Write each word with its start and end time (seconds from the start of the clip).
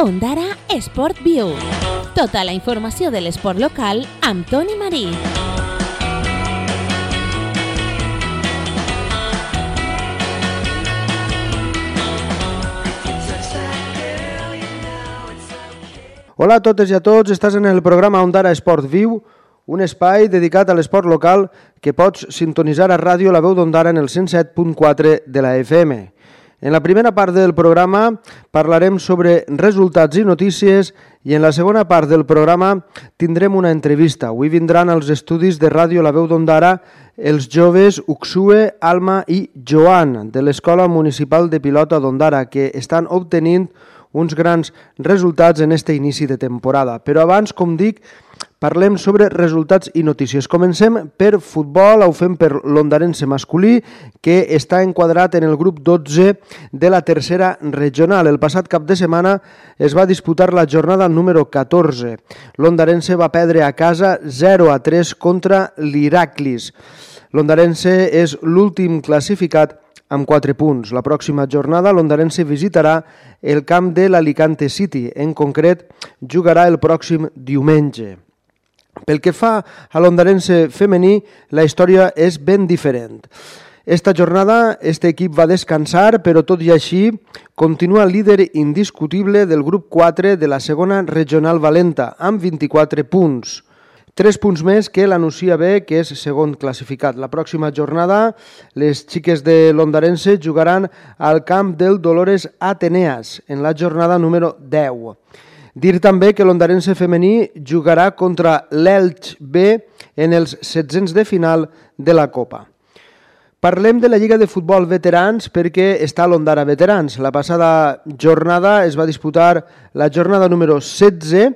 Ondara 0.00 0.56
Sport 0.78 1.16
View. 1.24 1.48
Tota 2.14 2.44
la 2.46 2.52
informació 2.54 3.08
de 3.10 3.18
l'esport 3.18 3.58
local 3.58 4.04
amb 4.22 4.46
Toni 4.46 4.76
Marí. 4.78 5.08
Hola 16.36 16.60
a 16.60 16.62
totes 16.62 16.92
i 16.92 16.94
a 16.94 17.00
tots, 17.02 17.34
estàs 17.34 17.56
en 17.58 17.66
el 17.66 17.82
programa 17.82 18.22
Ondara 18.22 18.52
Esport 18.54 18.86
Viu, 18.86 19.16
un 19.66 19.82
espai 19.82 20.28
dedicat 20.30 20.70
a 20.70 20.78
l'esport 20.78 21.10
local 21.10 21.48
que 21.82 21.90
pots 21.90 22.28
sintonitzar 22.30 22.92
a 22.92 23.00
ràdio 23.02 23.34
La 23.34 23.42
Veu 23.42 23.58
d'Ondara 23.58 23.90
en 23.90 23.98
el 23.98 24.06
107.4 24.06 25.24
de 25.26 25.42
la 25.42 25.56
FM. 25.58 26.17
En 26.60 26.72
la 26.72 26.80
primera 26.82 27.12
part 27.14 27.30
del 27.36 27.52
programa 27.54 28.18
parlarem 28.50 28.96
sobre 28.98 29.44
resultats 29.46 30.18
i 30.18 30.24
notícies 30.26 30.88
i 31.22 31.36
en 31.38 31.44
la 31.44 31.52
segona 31.54 31.84
part 31.86 32.10
del 32.10 32.24
programa 32.26 32.72
tindrem 33.16 33.54
una 33.54 33.70
entrevista. 33.70 34.32
Avui 34.32 34.50
vindran 34.50 34.90
als 34.90 35.06
estudis 35.14 35.60
de 35.62 35.70
ràdio 35.70 36.02
La 36.02 36.10
Veu 36.10 36.26
d'Ondara 36.26 36.80
els 37.14 37.46
joves 37.46 38.00
Uxue, 38.10 38.72
Alma 38.80 39.20
i 39.30 39.44
Joan 39.54 40.32
de 40.34 40.42
l'Escola 40.42 40.88
Municipal 40.90 41.46
de 41.46 41.62
Pilota 41.62 42.02
d'Ondara 42.02 42.48
que 42.50 42.72
estan 42.74 43.06
obtenint 43.06 43.68
uns 44.10 44.34
grans 44.34 44.72
resultats 44.98 45.60
en 45.62 45.70
este 45.70 45.94
inici 45.94 46.26
de 46.26 46.38
temporada. 46.42 46.98
Però 46.98 47.22
abans, 47.22 47.54
com 47.54 47.76
dic, 47.78 48.02
parlem 48.58 48.96
sobre 48.98 49.28
resultats 49.30 49.90
i 49.94 50.02
notícies. 50.02 50.48
Comencem 50.50 50.98
per 51.16 51.38
futbol, 51.40 52.02
ho 52.02 52.12
fem 52.12 52.34
per 52.38 52.50
l'Ondarense 52.64 53.26
masculí, 53.30 53.78
que 54.20 54.40
està 54.54 54.82
enquadrat 54.82 55.36
en 55.38 55.46
el 55.46 55.56
grup 55.56 55.80
12 55.86 56.34
de 56.72 56.90
la 56.90 57.02
tercera 57.06 57.56
regional. 57.62 58.26
El 58.26 58.40
passat 58.42 58.68
cap 58.68 58.86
de 58.86 58.98
setmana 58.98 59.38
es 59.78 59.96
va 59.96 60.06
disputar 60.06 60.52
la 60.52 60.66
jornada 60.66 61.08
número 61.08 61.46
14. 61.50 62.16
L'Ondarense 62.58 63.16
va 63.16 63.32
perdre 63.34 63.62
a 63.62 63.72
casa 63.72 64.18
0 64.22 64.72
a 64.72 64.78
3 64.82 65.14
contra 65.14 65.68
l'Iraclis. 65.78 66.72
L'Ondarense 67.32 67.92
és 68.10 68.38
l'últim 68.42 69.02
classificat 69.04 69.78
amb 70.08 70.26
4 70.26 70.54
punts. 70.56 70.92
La 70.96 71.04
pròxima 71.04 71.46
jornada 71.46 71.92
l'Ondarense 71.92 72.44
visitarà 72.48 73.02
el 73.42 73.64
camp 73.68 73.92
de 73.94 74.08
l'Alicante 74.08 74.68
City. 74.68 75.10
En 75.14 75.34
concret, 75.34 75.84
jugarà 76.20 76.66
el 76.66 76.80
pròxim 76.80 77.28
diumenge. 77.34 78.27
Pel 79.06 79.20
que 79.20 79.32
fa 79.36 79.60
a 79.62 80.02
l'Ondarense 80.02 80.68
femení, 80.74 81.18
la 81.50 81.64
història 81.66 82.10
és 82.16 82.38
ben 82.42 82.66
diferent. 82.66 83.22
Esta 83.88 84.12
jornada, 84.12 84.76
este 84.82 85.08
equip 85.08 85.32
va 85.32 85.46
descansar, 85.48 86.18
però 86.20 86.42
tot 86.44 86.60
i 86.60 86.68
així 86.74 87.06
continua 87.56 88.04
líder 88.04 88.50
indiscutible 88.52 89.46
del 89.48 89.62
grup 89.64 89.86
4 89.88 90.36
de 90.36 90.50
la 90.50 90.60
segona 90.60 91.00
regional 91.08 91.56
valenta, 91.58 92.10
amb 92.18 92.42
24 92.42 93.06
punts. 93.08 93.62
Tres 94.12 94.36
punts 94.36 94.60
més 94.66 94.90
que 94.92 95.06
la 95.08 95.16
Nucia 95.16 95.56
B, 95.56 95.84
que 95.86 96.02
és 96.02 96.08
segon 96.20 96.52
classificat. 96.58 97.16
La 97.16 97.30
pròxima 97.32 97.72
jornada, 97.72 98.34
les 98.74 99.04
xiques 99.06 99.44
de 99.46 99.70
l'Ondarense 99.72 100.36
jugaran 100.36 100.90
al 101.16 101.44
camp 101.48 101.76
del 101.78 102.00
Dolores 102.02 102.48
Ateneas, 102.58 103.38
en 103.48 103.62
la 103.62 103.72
jornada 103.72 104.18
número 104.18 104.56
10. 104.58 105.14
Dir 105.78 106.00
també 106.02 106.32
que 106.34 106.42
l'Ondarense 106.42 106.96
femení 106.98 107.52
jugarà 107.62 108.08
contra 108.18 108.64
l'Elx 108.74 109.36
B 109.38 109.76
en 110.18 110.32
els 110.34 110.56
setzents 110.64 111.12
de 111.14 111.22
final 111.28 111.68
de 111.94 112.16
la 112.16 112.24
Copa. 112.34 112.64
Parlem 113.62 114.00
de 114.02 114.08
la 114.08 114.18
Lliga 114.18 114.38
de 114.38 114.48
Futbol 114.50 114.88
Veterans 114.90 115.46
perquè 115.54 115.86
està 116.02 116.26
l'Ondara 116.26 116.64
Veterans. 116.66 117.20
La 117.22 117.30
passada 117.34 117.70
jornada 118.18 118.84
es 118.86 118.98
va 118.98 119.06
disputar 119.06 119.64
la 119.94 120.08
jornada 120.10 120.48
número 120.50 120.80
16 120.80 121.54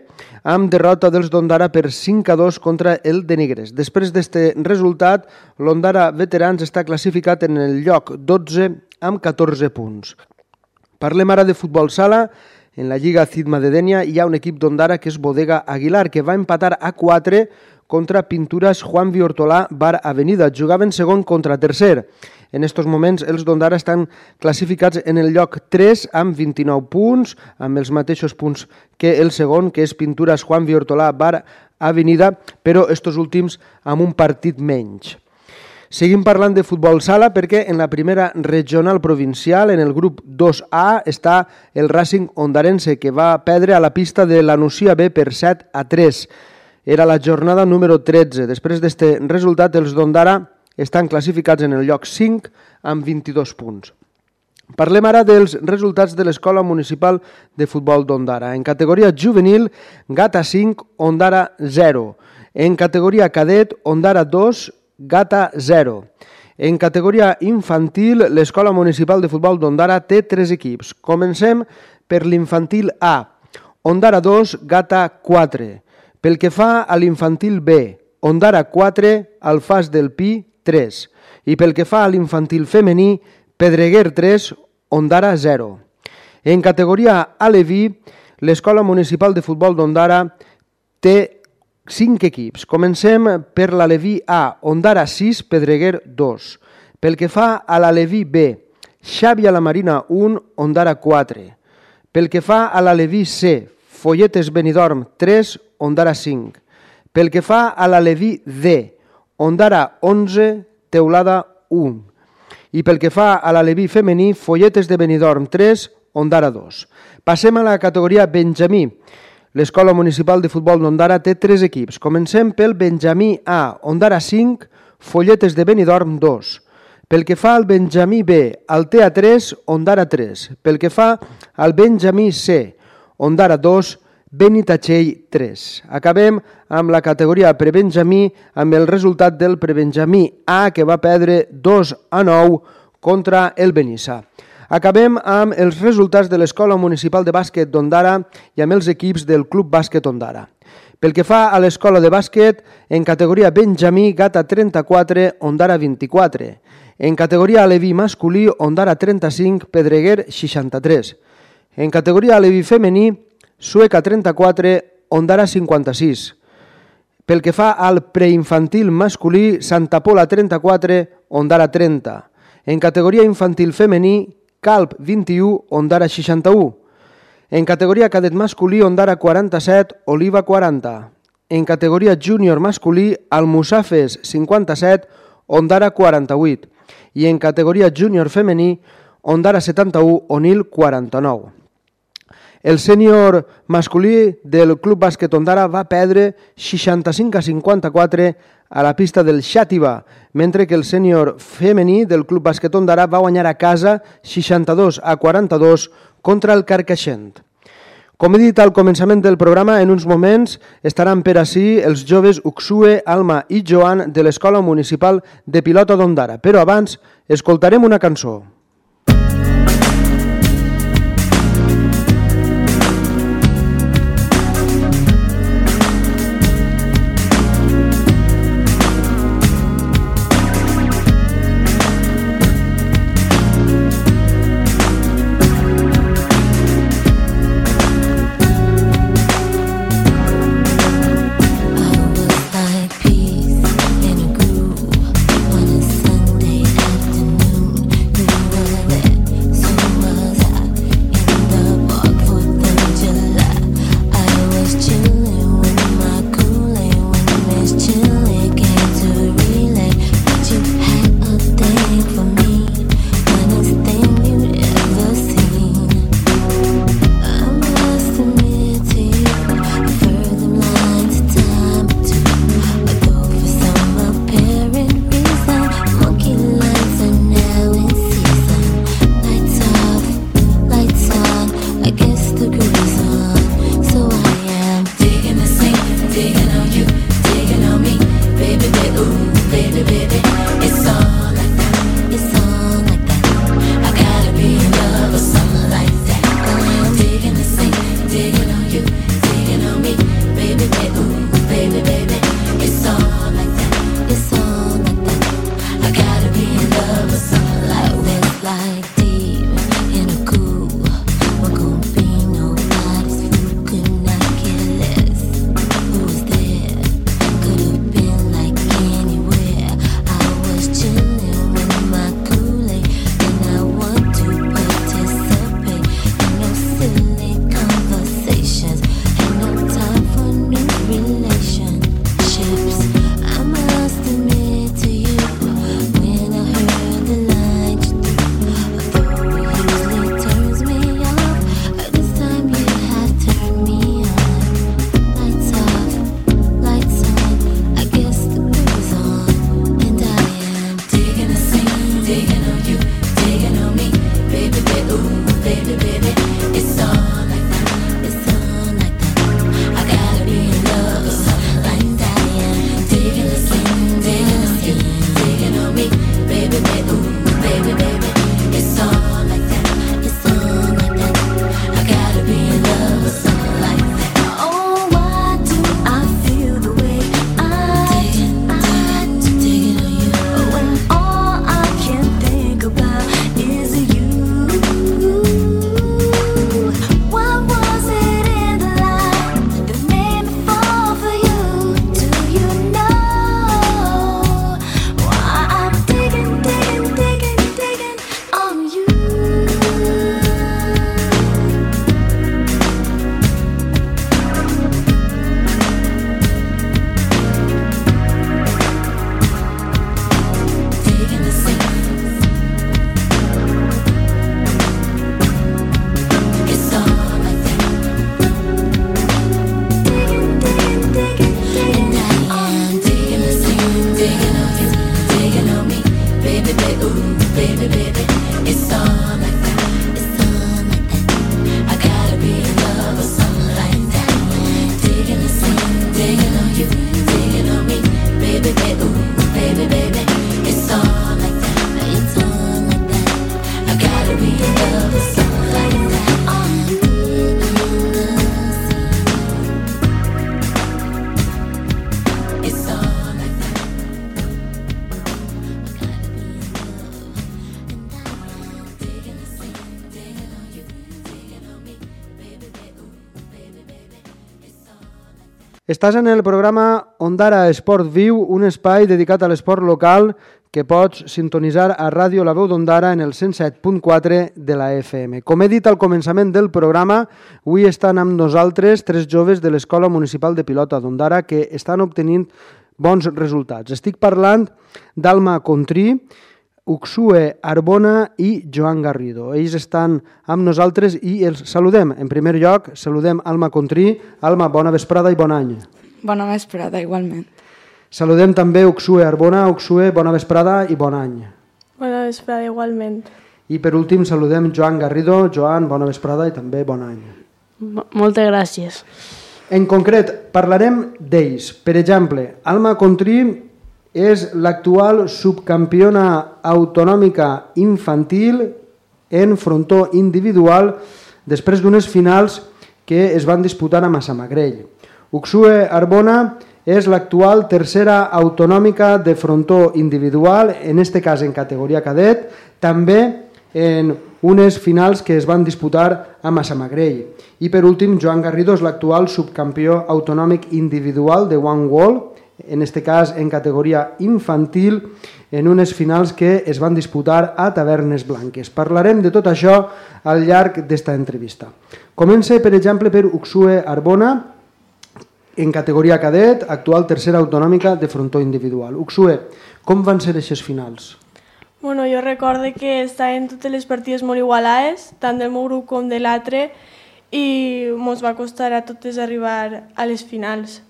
amb 0.55 0.71
derrota 0.71 1.11
dels 1.11 1.31
d'Ondara 1.31 1.73
per 1.75 1.89
5 1.91 2.31
a 2.31 2.37
2 2.39 2.61
contra 2.63 2.97
el 3.03 3.25
de 3.27 3.39
Nigres. 3.39 3.75
Després 3.75 4.15
d'aquest 4.15 4.61
resultat, 4.67 5.27
l'Ondara 5.59 6.11
Veterans 6.15 6.63
està 6.63 6.87
classificat 6.87 7.43
en 7.49 7.59
el 7.59 7.81
lloc 7.83 8.15
12 8.19 8.71
amb 9.03 9.23
14 9.23 9.71
punts. 9.75 10.15
Parlem 11.03 11.33
ara 11.35 11.43
de 11.43 11.55
futbol 11.59 11.91
sala. 11.91 12.29
En 12.75 12.89
la 12.89 12.97
Lliga 12.97 13.27
Cidma 13.27 13.59
de 13.61 13.69
Denia 13.69 13.99
hi 14.01 14.15
ha 14.17 14.25
un 14.25 14.33
equip 14.33 14.57
d'Ondara 14.57 14.97
que 14.97 15.11
és 15.11 15.19
Bodega 15.21 15.59
Aguilar, 15.69 16.07
que 16.09 16.23
va 16.25 16.33
empatar 16.33 16.79
a 16.81 16.93
4 16.97 17.43
contra 17.85 18.23
Pinturas 18.31 18.81
Juan 18.81 19.11
Viortolà 19.13 19.67
Bar 19.69 19.99
Avenida. 20.01 20.49
Jugaven 20.49 20.89
segon 20.89 21.21
contra 21.23 21.59
tercer. 21.61 22.09
En 22.51 22.65
estos 22.65 22.89
moments 22.89 23.27
els 23.29 23.45
d'Ondara 23.45 23.77
estan 23.77 24.07
classificats 24.41 25.03
en 25.05 25.21
el 25.21 25.35
lloc 25.37 25.59
3 25.69 26.07
amb 26.17 26.33
29 26.33 26.89
punts, 26.89 27.37
amb 27.59 27.77
els 27.77 27.93
mateixos 27.93 28.33
punts 28.33 28.65
que 28.97 29.19
el 29.21 29.37
segon, 29.37 29.69
que 29.69 29.85
és 29.85 29.93
Pinturas 29.93 30.41
Juan 30.41 30.65
Viortolà 30.65 31.11
Bar 31.13 31.45
Avenida, 31.77 32.33
però 32.65 32.87
estos 32.89 33.21
últims 33.21 33.61
amb 33.85 34.01
un 34.01 34.17
partit 34.17 34.57
menys. 34.57 35.19
Seguim 35.93 36.23
parlant 36.25 36.55
de 36.57 36.63
futbol 36.65 37.03
sala 37.05 37.27
perquè 37.35 37.67
en 37.69 37.77
la 37.77 37.91
primera 37.93 38.31
regional 38.33 39.03
provincial, 39.05 39.69
en 39.75 39.81
el 39.83 39.91
grup 39.93 40.23
2A, 40.25 41.03
està 41.05 41.43
el 41.77 41.91
Racing 41.93 42.31
Ondarense, 42.41 42.95
que 42.97 43.13
va 43.13 43.35
perdre 43.45 43.75
a 43.77 43.81
la 43.85 43.91
pista 43.93 44.25
de 44.25 44.41
la 44.41 44.57
Nucia 44.57 44.95
B 44.97 45.11
per 45.13 45.35
7 45.37 45.69
a 45.69 45.85
3. 45.85 46.23
Era 46.97 47.05
la 47.05 47.19
jornada 47.21 47.67
número 47.69 48.01
13. 48.01 48.49
Després 48.49 48.81
d'aquest 48.81 49.29
resultat, 49.29 49.77
els 49.77 49.93
d'Ondara 49.93 50.39
estan 50.81 51.13
classificats 51.13 51.69
en 51.69 51.77
el 51.77 51.85
lloc 51.85 52.09
5 52.09 52.49
amb 52.89 53.05
22 53.05 53.53
punts. 53.53 53.93
Parlem 54.73 55.05
ara 55.05 55.27
dels 55.29 55.59
resultats 55.61 56.17
de 56.17 56.25
l'Escola 56.25 56.65
Municipal 56.65 57.21
de 57.53 57.69
Futbol 57.69 58.09
d'Ondara. 58.09 58.55
En 58.57 58.65
categoria 58.65 59.13
juvenil, 59.13 59.69
Gata 60.09 60.41
5, 60.41 60.95
Ondara 60.97 61.51
0. 61.61 62.15
En 62.55 62.81
categoria 62.81 63.29
cadet, 63.29 63.77
Ondara 63.85 64.25
2, 64.25 64.71
Gata 65.05 65.51
0. 65.57 66.05
En 66.59 66.79
categoria 66.79 67.37
infantil, 67.41 68.23
l'Escola 68.31 68.71
Municipal 68.71 69.21
de 69.21 69.29
Futbol 69.29 69.59
d'Ondara 69.59 69.99
té 70.07 70.21
tres 70.23 70.53
equips. 70.55 70.93
Comencem 70.95 71.65
per 72.07 72.23
l'infantil 72.23 72.93
A. 73.01 73.41
Ondara 73.83 74.21
2, 74.23 74.61
Gata 74.63 75.09
4. 75.27 75.67
Pel 76.23 76.39
que 76.39 76.53
fa 76.55 76.85
a 76.87 76.99
l'infantil 77.03 77.59
B, 77.61 77.99
Ondara 78.23 78.63
4, 78.71 79.41
Alfàs 79.43 79.91
del 79.91 80.13
Pi 80.15 80.37
3. 80.63 81.03
I 81.51 81.59
pel 81.59 81.75
que 81.75 81.89
fa 81.89 82.05
a 82.05 82.13
l'infantil 82.13 82.69
femení, 82.71 83.17
Pedreguer 83.59 84.13
3, 84.15 84.53
Ondara 84.95 85.35
0. 85.37 85.81
En 86.45 86.63
categoria 86.63 87.35
Aleví, 87.43 87.89
l'Escola 88.39 88.87
Municipal 88.87 89.35
de 89.35 89.43
Futbol 89.43 89.75
d'Ondara 89.75 90.23
té 91.03 91.42
5 91.89 92.27
equips. 92.27 92.67
Comencem 92.67 93.27
per 93.55 93.73
l'Aleví 93.75 94.21
A, 94.27 94.59
Ondara 94.63 95.07
6, 95.07 95.43
Pedreguer 95.51 96.03
2. 96.07 96.51
Pel 97.03 97.17
que 97.19 97.29
fa 97.29 97.65
a 97.67 97.79
l'Aleví 97.83 98.23
B, 98.25 98.45
Xavi 99.03 99.47
a 99.47 99.53
la 99.53 99.61
Marina 99.61 100.05
1, 100.09 100.39
Ondara 100.63 100.95
4. 100.95 101.43
Pel 102.13 102.29
que 102.31 102.41
fa 102.41 102.69
a 102.71 102.81
l'Aleví 102.81 103.25
C, 103.27 103.67
Folletes 104.03 104.53
Benidorm 104.53 105.05
3, 105.17 105.59
Ondara 105.79 106.15
5. 106.15 106.61
Pel 107.13 107.31
que 107.31 107.43
fa 107.43 107.75
a 107.75 107.89
la 107.89 108.01
Leví 108.01 108.43
D, 108.47 108.95
Ondara 109.37 109.99
11, 110.01 110.65
Teulada 110.89 111.67
1. 111.69 111.99
I 112.73 112.83
pel 112.87 112.99
que 112.99 113.11
fa 113.11 113.35
a 113.43 113.53
la 113.53 113.63
Leví 113.63 113.89
femení, 113.89 114.33
Folletes 114.35 114.89
de 114.89 114.97
Benidorm 114.97 115.49
3, 115.51 115.91
Ondara 116.15 116.51
2. 116.51 116.87
Passem 117.25 117.57
a 117.57 117.63
la 117.67 117.79
categoria 117.79 118.27
Benjamí. 118.27 118.87
L'Escola 119.53 119.93
Municipal 119.93 120.41
de 120.41 120.49
Futbol 120.49 120.81
d'Ondara 120.81 121.19
té 121.21 121.35
tres 121.37 121.61
equips. 121.67 121.99
Comencem 122.01 122.55
pel 122.57 122.73
Benjamí 122.73 123.35
A, 123.45 123.77
Ondara 123.85 124.17
5, 124.17 124.65
Folletes 124.97 125.53
de 125.53 125.67
Benidorm 125.69 126.15
2. 126.23 126.53
Pel 127.05 127.27
que 127.29 127.37
fa 127.37 127.53
al 127.59 127.67
Benjamí 127.69 128.23
B, 128.25 128.39
Altea 128.73 129.11
3, 129.13 129.51
Ondara 129.75 130.07
3. 130.09 130.47
Pel 130.65 130.79
que 130.81 130.89
fa 130.89 131.19
al 131.53 131.75
Benjamí 131.77 132.31
C, 132.33 132.79
Ondara 133.19 133.59
2, 133.61 133.91
Benitatxell 134.33 135.27
3. 135.29 135.67
Acabem 136.01 136.39
amb 136.73 136.95
la 136.95 137.03
categoria 137.05 137.53
prebenjamí 137.53 138.23
amb 138.57 138.73
el 138.73 138.89
resultat 138.89 139.37
del 139.37 139.59
prebenjamí 139.61 140.23
A 140.49 140.71
que 140.73 140.89
va 140.89 140.97
perdre 141.05 141.43
2 141.53 141.93
a 142.09 142.25
9 142.25 142.57
contra 143.05 143.53
el 143.55 143.77
Benissa. 143.77 144.23
Acabem 144.73 145.19
amb 145.29 145.53
els 145.61 145.83
resultats 145.85 146.31
de 146.33 146.39
l'Escola 146.41 146.79
Municipal 146.81 147.27
de 147.27 147.33
Bàsquet 147.37 147.69
d'Ondara 147.69 148.15
i 148.57 148.63
amb 148.65 148.73
els 148.73 148.87
equips 148.89 149.27
del 149.29 149.45
Club 149.45 149.69
Bàsquet 149.69 150.09
Ondara. 150.09 150.47
Pel 150.97 151.13
que 151.13 151.27
fa 151.29 151.51
a 151.53 151.59
l'escola 151.61 152.01
de 152.01 152.09
bàsquet, 152.09 152.63
en 152.89 153.05
categoria 153.05 153.51
Benjamí, 153.51 154.15
Gata 154.17 154.47
34, 154.49 155.27
Ondara 155.45 155.77
24. 155.77 156.49
En 156.97 157.17
categoria 157.17 157.65
Aleví 157.65 157.93
masculí, 157.93 158.47
Ondara 158.59 158.97
35, 158.97 159.69
Pedreguer 159.69 160.25
63. 160.31 161.17
En 161.77 161.91
categoria 161.91 162.37
Aleví 162.41 162.63
femení, 162.63 163.11
Sueca 163.59 164.01
34, 164.01 164.77
Ondara 165.11 165.47
56. 165.47 166.29
Pel 167.27 167.43
que 167.43 167.53
fa 167.53 167.73
al 167.77 168.07
preinfantil 168.09 168.89
masculí, 168.91 169.59
Santa 169.61 170.01
Pola 170.01 170.25
34, 170.27 171.03
Ondara 171.29 171.69
30. 171.69 172.23
En 172.65 172.81
categoria 172.81 173.27
infantil 173.27 173.75
femení, 173.77 174.31
Calp 174.63 174.95
21, 175.01 175.65
Ondara 175.71 176.09
61. 176.09 176.77
En 177.51 177.65
categoria 177.65 178.09
cadet 178.09 178.33
masculí, 178.33 178.81
Ondara 178.81 179.17
47, 179.17 179.97
Oliva 180.07 180.45
40. 180.45 181.11
En 181.49 181.65
categoria 181.65 182.15
júnior 182.15 182.61
masculí, 182.61 183.17
Almussafes 183.29 184.21
57, 184.23 185.09
Ondara 185.49 185.91
48. 185.91 186.69
I 187.13 187.27
en 187.27 187.41
categoria 187.41 187.91
júnior 187.91 188.31
femení, 188.31 188.81
Ondara 189.21 189.61
71, 189.61 190.27
Onil 190.29 190.71
49. 190.71 191.62
El 192.63 192.79
sènior 192.79 193.41
masculí 193.67 194.39
del 194.45 194.77
Club 194.79 195.01
Bàsquet 195.03 195.33
Ondara 195.35 195.67
va 195.67 195.83
perdre 195.91 196.37
65 196.55 197.39
a 197.39 197.43
54 197.43 198.29
a 198.71 198.83
la 198.87 198.95
pista 198.95 199.25
del 199.27 199.43
Xàtiva, 199.43 200.05
mentre 200.33 200.67
que 200.67 200.77
el 200.79 200.85
sènior 200.87 201.35
femení 201.43 202.05
del 202.07 202.25
Club 202.25 202.47
Bàsquet 202.47 202.75
Ondara 202.79 203.09
va 203.11 203.19
guanyar 203.19 203.49
a 203.51 203.59
casa 203.59 203.99
62 204.23 205.01
a 205.03 205.17
42 205.17 205.91
contra 206.23 206.55
el 206.55 206.65
Carcaixent. 206.65 207.43
Com 208.17 208.37
he 208.37 208.39
dit 208.39 208.59
al 208.63 208.71
començament 208.71 209.19
del 209.19 209.35
programa, 209.35 209.81
en 209.83 209.91
uns 209.91 210.07
moments 210.07 210.61
estaran 210.87 211.25
per 211.27 211.41
ací 211.43 211.81
els 211.83 212.07
joves 212.07 212.39
Uxue, 212.47 213.01
Alma 213.05 213.43
i 213.51 213.65
Joan 213.67 214.13
de 214.15 214.23
l'Escola 214.23 214.63
Municipal 214.63 215.19
de 215.45 215.67
Pilota 215.67 215.99
d'Ondara. 215.99 216.39
Però 216.39 216.63
abans 216.63 217.01
escoltarem 217.27 217.83
una 217.83 217.99
cançó. 217.99 218.45
Estàs 465.83 465.97
en 465.99 466.07
el 466.07 466.21
programa 466.23 466.95
Ondara 467.03 467.49
Esport 467.51 467.89
Viu, 467.91 468.21
un 468.31 468.45
espai 468.47 468.85
dedicat 468.87 469.25
a 469.27 469.27
l'esport 469.27 469.65
local 469.67 470.13
que 470.55 470.63
pots 470.63 471.01
sintonitzar 471.11 471.73
a 471.75 471.89
Ràdio 471.91 472.23
La 472.23 472.37
Veu 472.39 472.47
d'Ondara 472.47 472.93
en 472.95 473.01
el 473.03 473.11
107.4 473.19 474.21
de 474.37 474.59
la 474.61 474.69
FM. 474.77 475.25
Com 475.27 475.43
he 475.43 475.49
dit 475.51 475.67
al 475.67 475.81
començament 475.83 476.31
del 476.31 476.53
programa, 476.55 477.01
avui 477.43 477.67
estan 477.67 477.99
amb 477.99 478.15
nosaltres 478.15 478.87
tres 478.87 479.11
joves 479.11 479.43
de 479.43 479.51
l'Escola 479.51 479.91
Municipal 479.91 480.39
de 480.39 480.47
Pilota 480.47 480.79
d'Ondara 480.79 481.25
que 481.27 481.49
estan 481.51 481.83
obtenint 481.83 482.29
bons 482.79 483.11
resultats. 483.17 483.75
Estic 483.75 483.99
parlant 483.99 484.47
d'Alma 484.95 485.41
Contrí, 485.43 485.97
Uxue 486.73 487.37
Arbona 487.43 488.13
i 488.17 488.47
Joan 488.49 488.81
Garrido. 488.81 489.33
Ells 489.37 489.57
estan 489.59 489.99
amb 490.25 490.47
nosaltres 490.47 490.97
i 490.97 491.19
els 491.29 491.45
saludem. 491.51 491.93
En 492.01 492.09
primer 492.09 492.39
lloc, 492.39 492.71
saludem 492.79 493.21
Alma 493.29 493.51
Contrí. 493.53 493.91
Alma, 494.25 494.49
bona 494.49 494.73
vesprada 494.73 495.13
i 495.13 495.19
bon 495.19 495.35
any. 495.37 495.53
Bona 496.03 496.27
vesprada, 496.31 496.81
igualment. 496.81 497.27
Saludem 497.93 498.33
també 498.33 498.65
Uxue 498.65 499.05
Arbona. 499.05 499.45
Uxue, 499.53 499.91
bona 499.93 500.15
vesprada 500.15 500.63
i 500.65 500.79
bon 500.81 500.97
any. 500.97 501.19
Bona 501.83 502.07
vesprada, 502.07 502.47
igualment. 502.49 503.03
I 503.53 503.61
per 503.61 503.75
últim 503.77 504.07
saludem 504.09 504.49
Joan 504.57 504.81
Garrido. 504.81 505.27
Joan, 505.29 505.69
bona 505.69 505.91
vesprada 505.91 506.31
i 506.31 506.33
també 506.33 506.65
bon 506.65 506.87
any. 506.89 507.03
M 507.61 507.85
moltes 507.93 508.31
gràcies. 508.33 508.83
En 509.53 509.67
concret, 509.69 510.09
parlarem 510.33 510.87
d'ells. 510.99 511.53
Per 511.53 511.77
exemple, 511.77 512.31
Alma 512.49 512.73
Contrí 512.81 513.19
és 513.93 514.31
l'actual 514.35 515.07
subcampiona 515.09 516.39
autonòmica 516.43 517.53
infantil 517.61 518.41
en 519.13 519.37
frontó 519.37 519.91
individual 519.93 520.73
després 521.29 521.61
d'unes 521.61 521.87
finals 521.87 522.41
que 522.89 523.13
es 523.15 523.27
van 523.29 523.43
disputar 523.45 523.85
a 523.85 523.91
Massamagrell. 523.93 524.65
Uxue 525.13 525.69
Arbona 525.69 526.39
és 526.65 526.87
l'actual 526.87 527.47
tercera 527.51 528.07
autonòmica 528.15 528.97
de 528.99 529.15
frontó 529.15 529.73
individual, 529.75 530.55
en 530.63 530.79
este 530.79 531.03
cas 531.03 531.23
en 531.23 531.33
categoria 531.33 531.83
cadet, 531.83 532.31
també 532.61 533.29
en 533.53 533.93
unes 534.23 534.59
finals 534.59 535.03
que 535.03 535.17
es 535.17 535.27
van 535.27 535.45
disputar 535.45 536.19
a 536.23 536.31
Massamagrell. 536.31 537.03
I 537.43 537.51
per 537.51 537.65
últim, 537.67 537.99
Joan 538.01 538.23
Garrido 538.23 538.55
és 538.55 538.63
l'actual 538.63 539.09
subcampió 539.11 539.83
autonòmic 539.91 540.53
individual 540.53 541.29
de 541.29 541.37
One 541.37 541.67
Wall, 541.67 541.99
en 542.49 542.63
este 542.63 542.83
cas 542.83 543.15
en 543.17 543.31
categoria 543.31 543.93
infantil, 543.99 544.83
en 545.31 545.49
unes 545.49 545.75
finals 545.75 546.13
que 546.13 546.45
es 546.47 546.59
van 546.61 546.75
disputar 546.75 547.35
a 547.37 547.53
Tavernes 547.55 548.07
Blanques. 548.07 548.51
Parlarem 548.51 549.01
de 549.03 549.11
tot 549.11 549.27
això 549.27 549.57
al 550.05 550.27
llarg 550.27 550.63
d'esta 550.69 550.95
entrevista. 550.95 551.49
Comença, 551.95 552.37
per 552.43 552.55
exemple, 552.55 552.91
per 552.91 553.07
Uxue 553.07 553.63
Arbona, 553.67 554.13
en 555.37 555.53
categoria 555.53 555.97
cadet, 556.01 556.45
actual 556.49 556.87
tercera 556.87 557.19
autonòmica 557.19 557.77
de 557.77 557.89
frontó 557.89 558.21
individual. 558.21 558.77
Uxue, 558.77 559.17
com 559.65 559.83
van 559.83 560.01
ser 560.01 560.13
aquestes 560.13 560.43
finals? 560.45 560.99
Bueno, 561.63 561.87
jo 561.87 562.01
recordo 562.03 562.51
que 562.59 562.83
estaven 562.83 563.29
totes 563.31 563.53
les 563.53 563.65
partides 563.71 564.03
molt 564.03 564.19
igualades, 564.19 564.91
tant 564.99 565.21
del 565.23 565.31
meu 565.31 565.47
grup 565.47 565.69
com 565.71 565.89
de 565.89 566.01
l'altre, 566.03 566.51
i 567.15 567.71
ens 567.71 568.03
va 568.03 568.17
costar 568.19 568.51
a 568.53 568.65
totes 568.67 568.99
arribar 568.99 569.69
a 569.77 569.87
les 569.87 570.03
finals. 570.03 570.61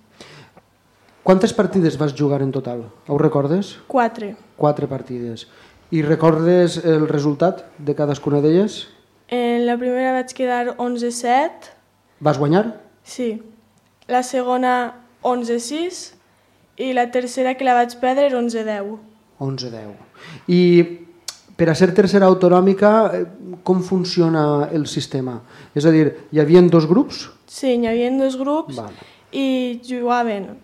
Quantes 1.23 1.52
partides 1.52 1.99
vas 1.99 2.14
jugar 2.19 2.43
en 2.43 2.50
total? 2.50 2.88
Ho 3.07 3.19
recordes? 3.19 3.79
Quatre. 3.87 4.35
Quatre 4.57 4.88
partides. 4.88 5.47
I 5.93 6.02
recordes 6.02 6.81
el 6.85 7.07
resultat 7.09 7.67
de 7.79 7.95
cadascuna 7.95 8.41
d'elles? 8.43 8.88
En 9.29 9.67
la 9.69 9.79
primera 9.79 10.12
vaig 10.17 10.35
quedar 10.35 10.76
11-7. 10.76 11.73
Vas 12.21 12.38
guanyar? 12.38 12.81
Sí 13.05 13.41
la 14.09 14.23
segona 14.23 14.95
11-6 15.23 16.02
i 16.83 16.93
la 16.97 17.11
tercera 17.14 17.55
que 17.55 17.67
la 17.67 17.76
vaig 17.79 17.95
perdre 18.00 18.26
era 18.31 18.41
11-10. 18.41 18.99
11-10. 19.43 19.95
I 20.49 20.62
per 21.59 21.69
a 21.71 21.76
ser 21.79 21.93
tercera 21.95 22.26
autonòmica, 22.26 22.93
eh, 23.14 23.25
com 23.62 23.83
funciona 23.83 24.69
el 24.73 24.87
sistema? 24.87 25.41
És 25.75 25.87
a 25.87 25.93
dir, 25.95 26.07
hi 26.33 26.41
havia 26.41 26.62
dos 26.62 26.88
grups? 26.91 27.29
Sí, 27.47 27.76
hi 27.76 27.87
havia 27.87 28.11
dos 28.19 28.38
grups 28.41 28.76
vale. 28.81 29.11
i 29.31 29.81
jugaven. 29.87 30.57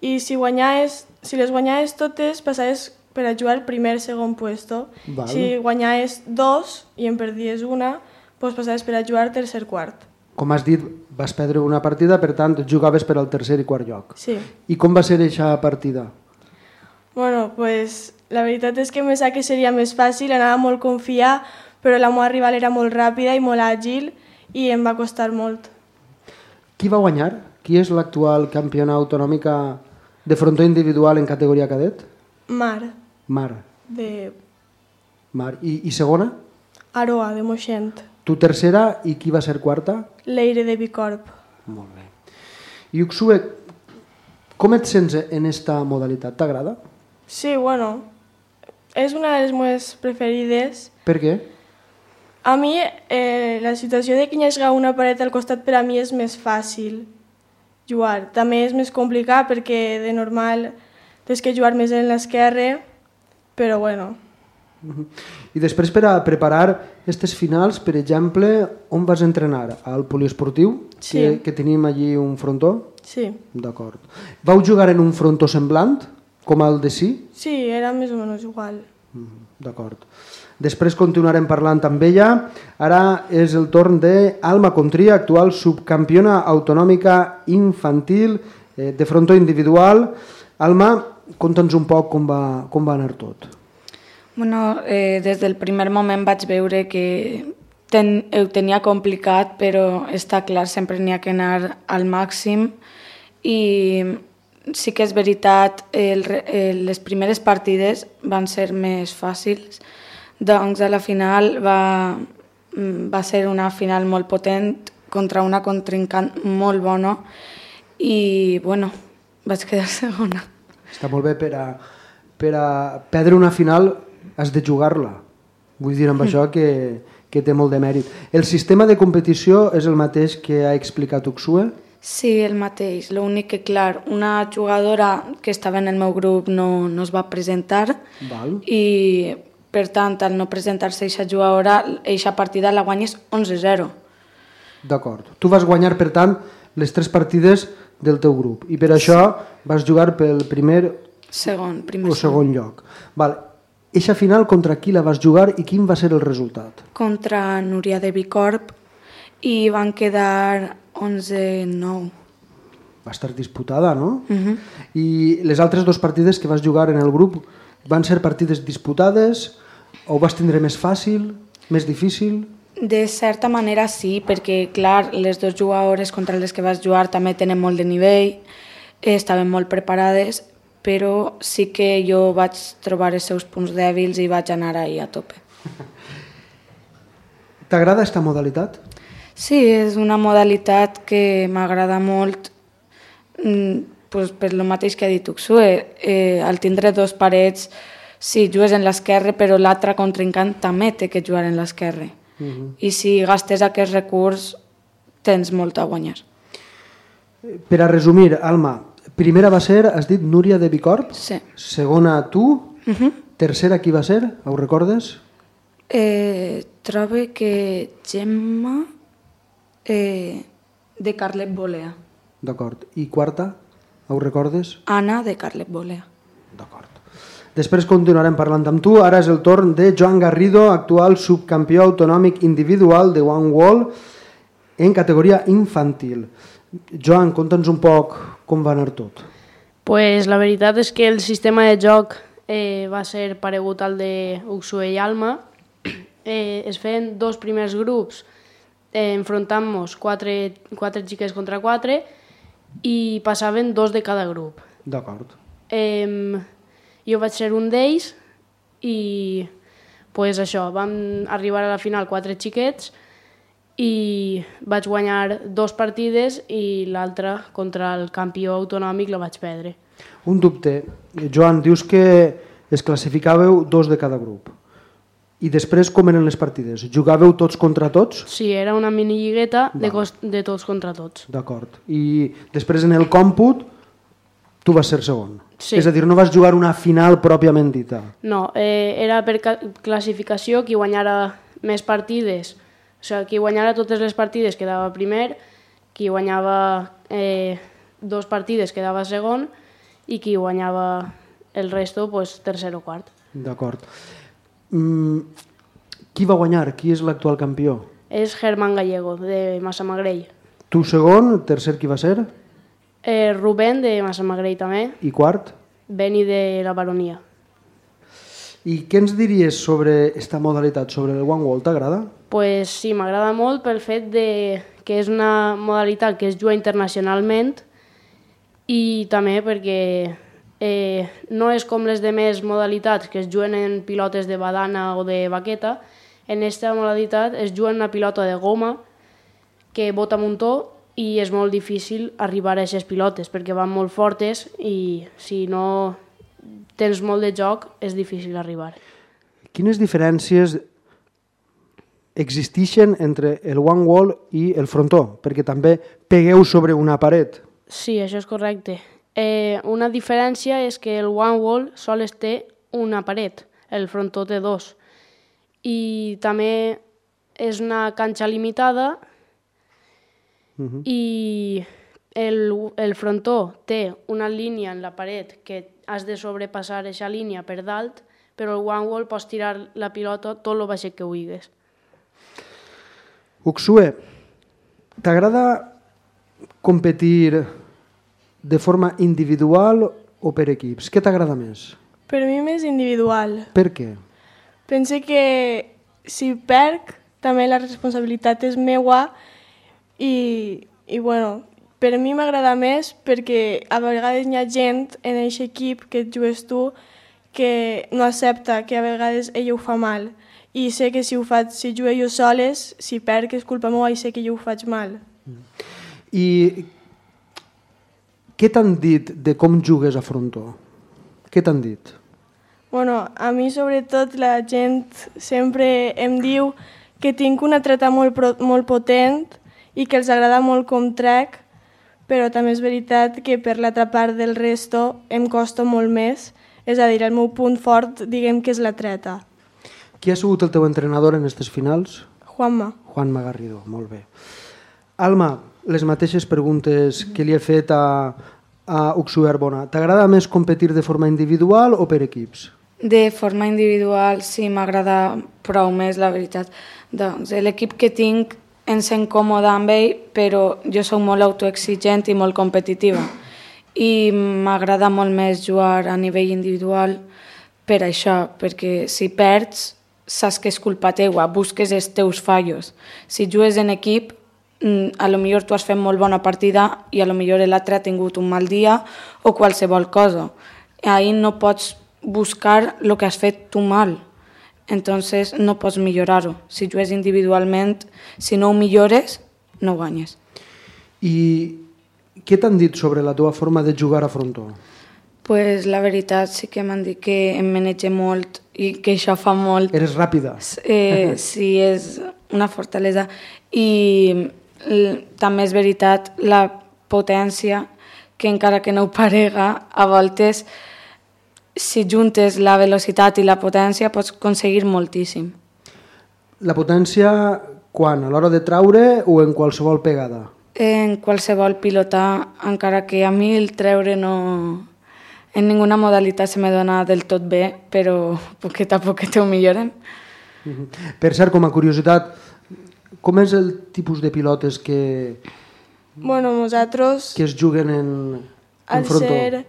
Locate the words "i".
0.00-0.18, 6.96-7.10, 13.60-13.66, 14.72-14.76, 23.36-23.42, 24.56-24.70, 35.62-35.80, 35.84-35.92, 39.04-39.14, 42.92-43.04, 65.52-65.60, 103.44-103.58, 117.98-118.60, 138.64-139.36, 148.72-148.78, 155.58-155.64, 159.42-159.70, 164.94-165.40, 184.20-184.28, 202.78-202.90, 222.96-223.08, 244.92-244.98, 252.82-253.20, 258.82-259.48, 263.80-264.42, 266.52-266.86, 275.40-275.48, 281.88-282.32, 300.06-300.20, 315.02-315.10, 318.68-318.82, 328.70-329.06, 341.00-341.18, 344.58-345.06, 354.30-354.50, 365.62-366.18, 370.84-371.64, 399.98-400.66, 400.88-400.98, 410.52-410.70, 413.92-413.96, 416.10-416.64, 429.76-429.84, 462.08-462.16, 463.74-464.10, 476.92-477.00, 491.00-491.56, 498.54-498.74, 503.50-504.30, 513.18-513.24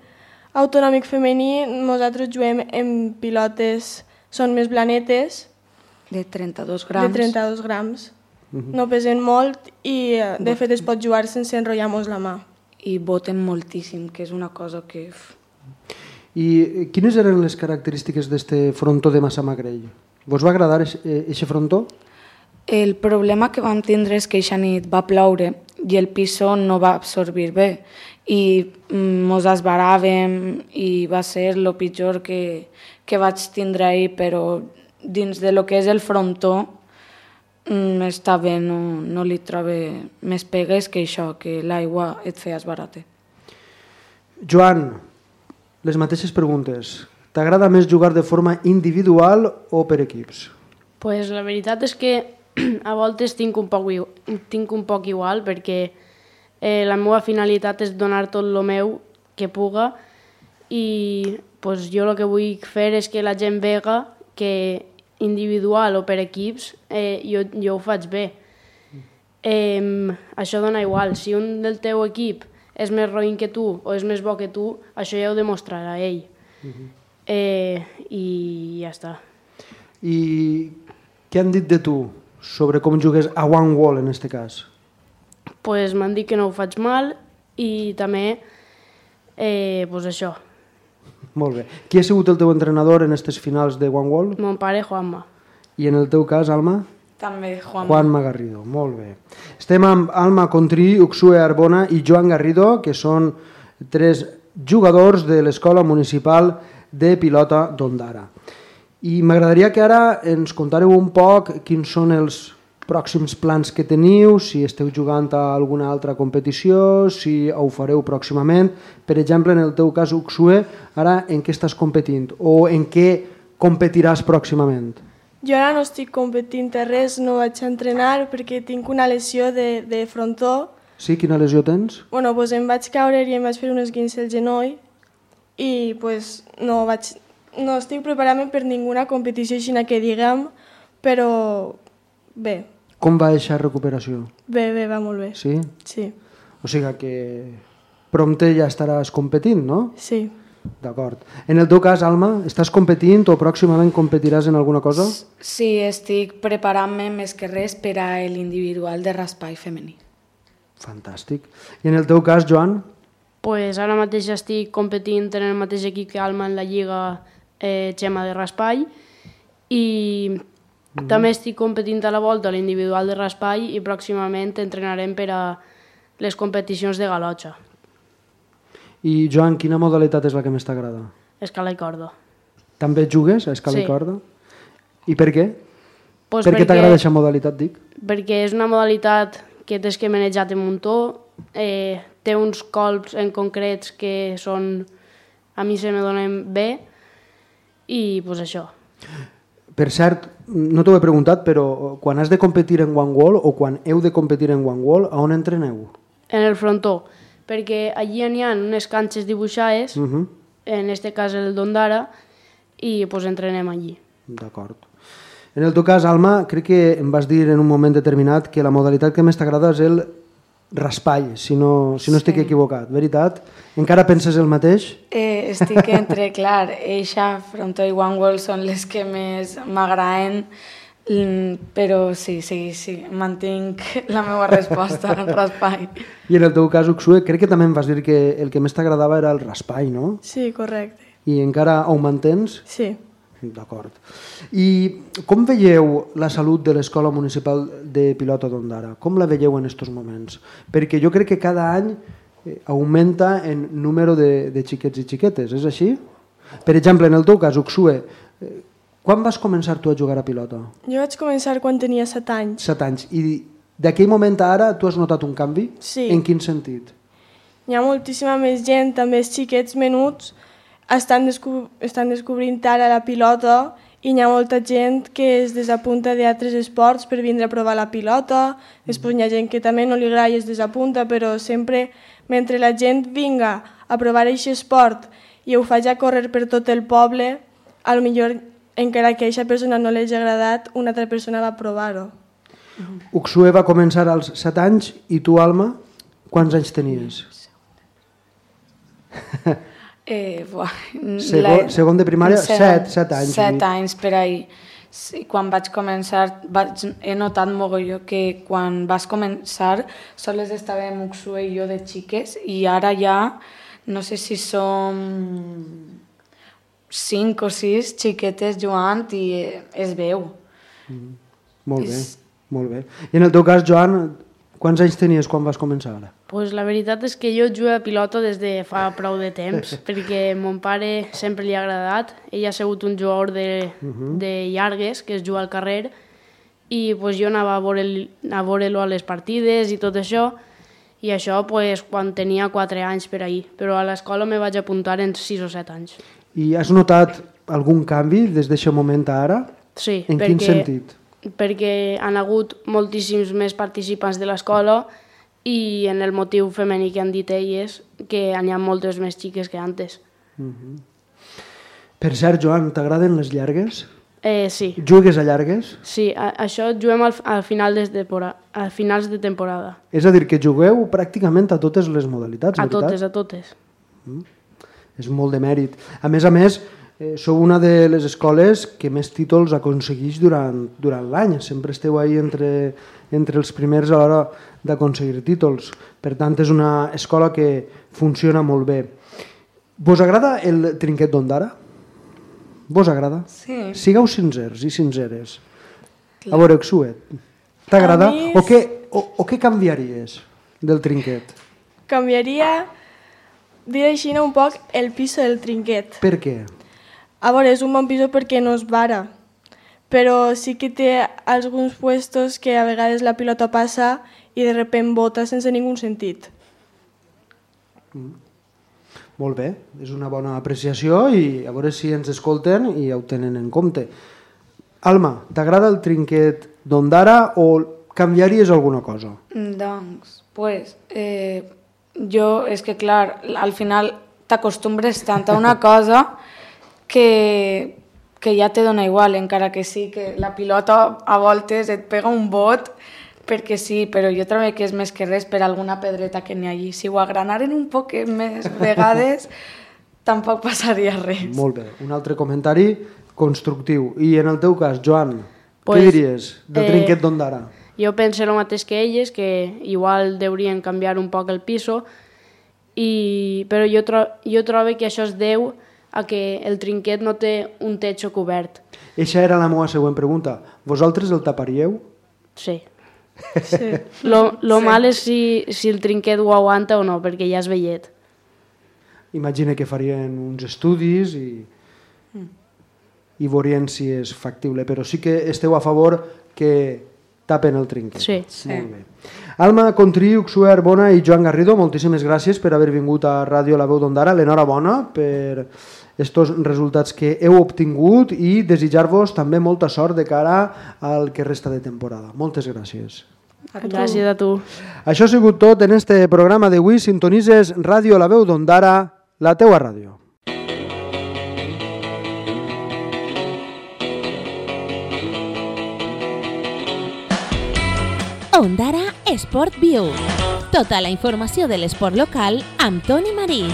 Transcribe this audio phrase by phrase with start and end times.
[0.54, 4.02] autonòmic femení, nosaltres juguem en pilotes,
[4.32, 5.48] són més blanetes,
[6.12, 7.08] De 32 grams.
[7.08, 8.10] de 32 grams.
[8.52, 12.34] No pesen molt i, eh, de fet, es pot jugar sense enrotllar-nos la mà.
[12.84, 15.08] I voten moltíssim, que és una cosa que...
[16.36, 19.86] I eh, quines eren les característiques d'este frontó de Massamagrell?
[20.28, 21.86] Vos va agradar aquest frontó?
[22.68, 26.78] El problema que vam tindre és que eixa nit va ploure i el piso no
[26.80, 27.70] va absorbir bé
[28.30, 30.36] i mm, mos esbaràvem
[30.78, 32.68] i va ser el pitjor que,
[33.06, 34.62] que vaig tindre ahir, però
[35.02, 36.54] dins de lo que és el frontó
[37.66, 39.78] mm, està bé, no, no li trobe
[40.22, 43.04] més pegues que això, que l'aigua et feia esbarate.
[44.42, 44.92] Joan,
[45.84, 47.02] les mateixes preguntes.
[47.32, 50.50] T'agrada més jugar de forma individual o per equips?
[51.02, 52.14] Pues la veritat és que
[52.90, 53.90] a voltes tinc un poc,
[54.50, 55.80] tinc un poc igual perquè
[56.62, 59.00] eh, la meva finalitat és donar tot el meu
[59.36, 59.92] que puga
[60.70, 64.04] i pues, jo el que vull fer és que la gent vega
[64.36, 64.86] que
[65.22, 68.32] individual o per equips eh, jo, jo ho faig bé.
[69.44, 69.82] Eh,
[70.38, 71.16] això dona igual.
[71.18, 74.50] Si un del teu equip és més roïn que tu o és més bo que
[74.50, 76.24] tu, això ja ho demostrarà ell.
[77.28, 78.26] eh, I
[78.82, 79.14] ja està.
[80.02, 80.72] I
[81.30, 81.98] què han dit de tu
[82.42, 84.66] sobre com jugues a one wall en este cas?
[85.62, 87.16] pues m'han dit que no ho faig mal
[87.58, 88.40] i també
[89.38, 90.34] eh, pues això,
[91.34, 91.64] Molt bé.
[91.88, 94.34] Qui ha sigut el teu entrenador en aquestes finals de one wall?
[94.38, 95.22] mon pare Juanma.
[95.78, 96.84] I en el teu cas, Alma?
[97.22, 97.88] També, Juan.
[97.88, 99.16] Juanma Garrido, molt bé.
[99.58, 103.32] Estem amb Alma Contrí, Uxue Arbona i Joan Garrido, que són
[103.90, 104.26] tres
[104.68, 106.52] jugadors de l'Escola Municipal
[106.92, 108.26] de Pilota d'Ondara.
[109.02, 112.52] I m'agradaria que ara ens contareu un poc quins són els
[112.86, 118.70] pròxims plans que teniu, si esteu jugant a alguna altra competició, si ho fareu pròximament.
[119.08, 120.60] Per exemple, en el teu cas, Uxue,
[120.96, 123.08] ara en què estàs competint o en què
[123.62, 124.94] competiràs pròximament?
[125.42, 129.50] Jo ara no estic competint a res, no vaig a entrenar perquè tinc una lesió
[129.56, 130.70] de, de frontó.
[131.02, 132.04] Sí, quina lesió tens?
[132.12, 134.76] Bueno, doncs em vaig caure i em vaig fer un esguince al genoll
[135.58, 137.16] i pues, no, vaig,
[137.60, 140.48] no estic preparant per ninguna competició així que diguem,
[141.02, 141.74] però
[142.36, 142.66] bé,
[143.00, 144.28] Com va aquesta recuperació?
[144.48, 145.32] bé, bé, va molt bé.
[145.36, 145.60] Sí?
[145.84, 146.14] Sí,
[146.64, 147.54] O sigui que
[148.12, 149.94] prompte ja estaràs competint, no?
[149.98, 150.30] sí.
[150.80, 151.18] D'acord.
[151.48, 155.08] En el teu cas, Alma, estàs competint o pròximament competiràs en alguna cosa?
[155.40, 159.96] Sí, estic preparant-me més que res per a l'individual de raspall femení.
[160.78, 161.42] Fantàstic.
[161.84, 162.84] I en el teu cas, Joan?
[163.42, 167.24] Pues ara mateix estic competint en el mateix equip que Alma en la Lliga
[167.62, 168.86] eh, Xema de Raspall
[169.72, 169.84] i
[171.08, 175.42] també estic competint a la volta a l'individual de Raspall i pròximament entrenarem per a
[176.20, 177.56] les competicions de galotxa,
[179.02, 181.08] I Joan, quina modalitat és la que més t'agrada?
[181.42, 182.12] escala i corda.
[182.78, 183.84] També jugues a escala Sí.
[183.84, 184.20] i corda?
[185.08, 185.46] I per què?
[186.30, 187.80] Pues per què t'agrada aquesta modalitat, dic?
[187.98, 193.32] Perquè és una modalitat que tens que manejar un muntó, eh, té uns colps en
[193.32, 194.86] concrets que són,
[195.56, 196.80] a mi se me donen bé
[197.88, 198.68] i pues això.
[199.76, 203.54] Per cert, no t'ho he preguntat, però quan has de competir en one wall o
[203.56, 205.88] quan heu de competir en one wall, a on entreneu?
[206.30, 207.06] En el frontó,
[207.48, 210.28] perquè allí n'hi ha unes canxes dibuixades, Uh -huh.
[210.66, 212.10] en este cas el d'Ondara,
[212.80, 213.98] i pues entrenem allí.
[214.28, 214.76] D'acord.
[215.56, 218.64] En el teu cas, Alma, crec que em vas dir en un moment determinat que
[218.64, 220.08] la modalitat que més t'agrada és el
[220.72, 222.22] raspall, si no, si no sí.
[222.24, 223.42] estic equivocat, veritat?
[223.80, 224.94] Encara penses el mateix?
[225.12, 230.46] Eh, estic entre, clar, eixa, Fronto i One World són les que més m'agraden,
[231.10, 235.90] mm, però sí, sí, sí, mantinc la meva resposta, al raspall.
[236.32, 238.64] I en el teu cas, Uxue, crec que també em vas dir que el que
[238.64, 240.18] més t'agradava era el raspall, no?
[240.24, 241.12] Sí, correcte.
[241.28, 242.62] I encara ho mantens?
[242.66, 242.96] Sí.
[243.42, 243.90] D'acord.
[244.54, 248.94] I com veieu la salut de l'Escola Municipal de Pilota d'Ondara?
[249.02, 250.38] Com la veieu en aquests moments?
[250.72, 251.90] Perquè jo crec que cada any
[252.46, 255.96] eh, augmenta en número de, de xiquets i xiquetes, és així?
[256.66, 257.98] Per exemple, en el teu cas, Uxue,
[258.42, 258.54] eh,
[259.02, 260.62] quan vas començar tu a jugar a pilota?
[260.86, 262.70] Jo vaig començar quan tenia 7 anys.
[262.70, 263.08] 7 anys.
[263.10, 263.42] I
[263.82, 265.72] d'aquell moment a ara tu has notat un canvi?
[265.80, 266.12] Sí.
[266.14, 266.94] En quin sentit?
[267.70, 270.36] Hi ha moltíssima més gent, també els xiquets menuts,
[270.98, 276.16] estan, descob estan descobrint ara la pilota i hi ha molta gent que es desapunta
[276.18, 278.58] d'altres esports per vindre a provar la pilota,
[278.90, 281.92] després hi ha gent que també no li agrada i es desapunta, però sempre
[282.28, 285.06] mentre la gent vinga a provar aquest esport
[285.46, 287.38] i ho faci a córrer per tot el poble,
[287.84, 288.40] a lo millor
[288.76, 292.10] encara que a aquesta persona no li hagi agradat, una altra persona va provar-ho.
[293.14, 295.76] Uxue va començar als 7 anys i tu, Alma,
[296.34, 297.26] quants anys tenies?
[300.12, 300.72] Eh, buah,
[301.24, 303.32] segon, la, segon de primària, segon, set, set anys.
[303.38, 304.42] Set anys per ahir.
[304.92, 309.86] Sí, quan vaig començar, vaig, he notat mogolló que quan vas començar
[310.20, 313.16] sols estàvem Uxue i jo de xiques i ara ja
[313.88, 315.00] no sé si som
[316.92, 319.24] cinc o sis xiquetes jugant i
[319.72, 320.28] es veu.
[320.90, 321.16] Mm.
[321.72, 322.18] Molt bé, és...
[322.52, 322.84] molt bé.
[323.14, 323.96] I en el teu cas, Joan,
[324.62, 326.12] quants anys tenies quan vas començar ara?
[326.30, 329.74] Pues la veritat és que jo jugo a pilota des de fa prou de temps,
[329.88, 332.14] perquè mon pare sempre li ha agradat.
[332.32, 334.18] Ell ha sigut un jugador de, uh -huh.
[334.22, 335.92] de llargues, que es juga al carrer,
[336.70, 340.32] i pues, jo anava a veure-lo a, veure a les partides i tot això,
[341.02, 345.00] i això pues, quan tenia 4 anys per ahir, però a l'escola me vaig apuntar
[345.02, 345.98] en 6 o 7 anys.
[346.36, 349.46] I has notat algun canvi des d'aquest moment a ara?
[349.76, 350.06] Sí.
[350.08, 351.01] En perquè, quin sentit?
[351.22, 354.86] Perquè han hagut moltíssims més participants de l'escola
[355.44, 359.50] i en el motiu femení que han dit elles que n'hi ha moltes més xiques
[359.50, 360.00] que antes.
[360.38, 360.50] Mhm.
[360.50, 360.80] -huh.
[362.00, 363.88] Per cert, Joan, t'agraden les llargues?
[364.24, 364.76] Eh, sí.
[364.88, 365.78] Jugues a llargues?
[365.82, 369.80] Sí, a, això juguem al, al final de temporada, a finals de temporada.
[369.92, 372.84] És a dir, que jugueu pràcticament a totes les modalitats, a veritat?
[372.84, 373.56] A totes, a totes.
[374.06, 374.22] Mm.
[375.02, 375.78] És molt de mèrit.
[376.02, 376.60] A més a més,
[377.02, 381.40] eh, sou una de les escoles que més títols aconsegueix durant, durant l'any.
[381.42, 382.52] Sempre esteu ahí entre,
[383.12, 384.22] entre els primers a l'hora
[384.68, 385.72] d'aconseguir títols.
[386.02, 387.66] Per tant, és una escola que
[387.98, 388.84] funciona molt bé.
[389.82, 391.50] Vos agrada el trinquet d'Ondara?
[392.72, 393.24] Vos agrada?
[393.28, 393.74] Sí.
[393.74, 395.40] Sigueu sincers i sinceres.
[396.22, 396.36] Clar.
[396.38, 397.18] A veure, Xuet,
[397.66, 398.12] t'agrada?
[398.14, 398.30] Mi...
[398.38, 398.62] O, què,
[398.94, 400.20] o, o què canviaries
[400.62, 401.34] del trinquet?
[401.90, 402.68] Canviaria,
[403.66, 405.98] dir així un poc, el piso del trinquet.
[406.00, 406.38] Per què?
[407.22, 409.04] A veure, és un bon piso perquè no es vara,
[409.94, 414.00] però sí que té alguns puestos que a vegades la pilota passa
[414.34, 416.32] i de repent vota sense ningú sentit.
[417.94, 418.32] Mm.
[419.22, 419.52] Molt bé,
[419.84, 423.52] és una bona apreciació i a veure si ens escolten i ja ho tenen en
[423.54, 423.86] compte.
[424.90, 427.46] Alma, t'agrada el trinquet d'Ondara o
[427.94, 429.12] canviaries alguna cosa?
[429.36, 431.44] Doncs, pues, eh,
[431.94, 433.94] jo, és que clar, al final
[434.26, 436.02] t'acostumbres tant a una cosa
[436.92, 437.78] que,
[438.20, 442.12] que ja te dona igual, encara que sí, que la pilota a voltes et pega
[442.12, 442.68] un bot
[443.26, 446.50] perquè sí, però jo trobo que és més que res per alguna pedreta que n'hi
[446.50, 446.74] ha allí.
[446.76, 449.30] Si ho agranaren un poc més vegades,
[450.04, 451.30] tampoc passaria res.
[451.38, 451.70] Molt bé.
[451.86, 452.74] Un altre comentari
[453.16, 453.94] constructiu.
[453.96, 455.22] I en el teu cas, Joan,
[455.64, 457.46] pues, què diries del eh, trinquet d'Ondara?
[457.80, 459.32] Jo penso el mateix que elles, que
[459.64, 461.86] igual deurien canviar un poc el piso,
[462.76, 465.54] i, però jo, tro jo trobo que això es deu
[465.92, 468.62] a que el trinquet no té un techo cobert.
[468.96, 470.40] Eixa era la meva següent pregunta.
[470.66, 471.80] Vosaltres el taparíeu?
[472.36, 472.62] Sí.
[473.44, 473.72] Sí.
[474.08, 474.66] Lo, lo sí.
[474.66, 475.20] mal és si,
[475.54, 477.90] si el trinquet ho aguanta o no, perquè ja és vellet.
[479.14, 481.44] Imagina que farien uns estudis i,
[482.16, 482.30] mm.
[483.20, 486.00] i veurien si és factible, però sí que esteu a favor
[486.34, 486.52] que
[487.28, 488.02] tapen el trinquet.
[488.02, 488.24] Sí.
[488.28, 488.50] sí.
[488.50, 488.82] Molt bé.
[489.42, 493.68] Alma Contri, Uxuer Bona i Joan Garrido, moltíssimes gràcies per haver vingut a Ràdio La
[493.70, 494.14] Veu d'Ondara.
[494.18, 495.48] L'enhorabona per
[496.02, 501.50] estos resultats que heu obtingut i desitjar-vos també molta sort de cara al que resta
[501.54, 502.12] de temporada.
[502.16, 503.04] Moltes gràcies.
[503.54, 504.36] A Gràcies a tu.
[504.86, 506.80] Això ha sigut tot en este programa d'avui.
[506.80, 508.76] Sintonitzes Ràdio La Veu d'Ondara,
[509.20, 509.98] la teua ràdio.
[518.42, 519.92] Ondara Sport View
[520.52, 523.46] Tota la informació de l'esport local amb Toni Marí.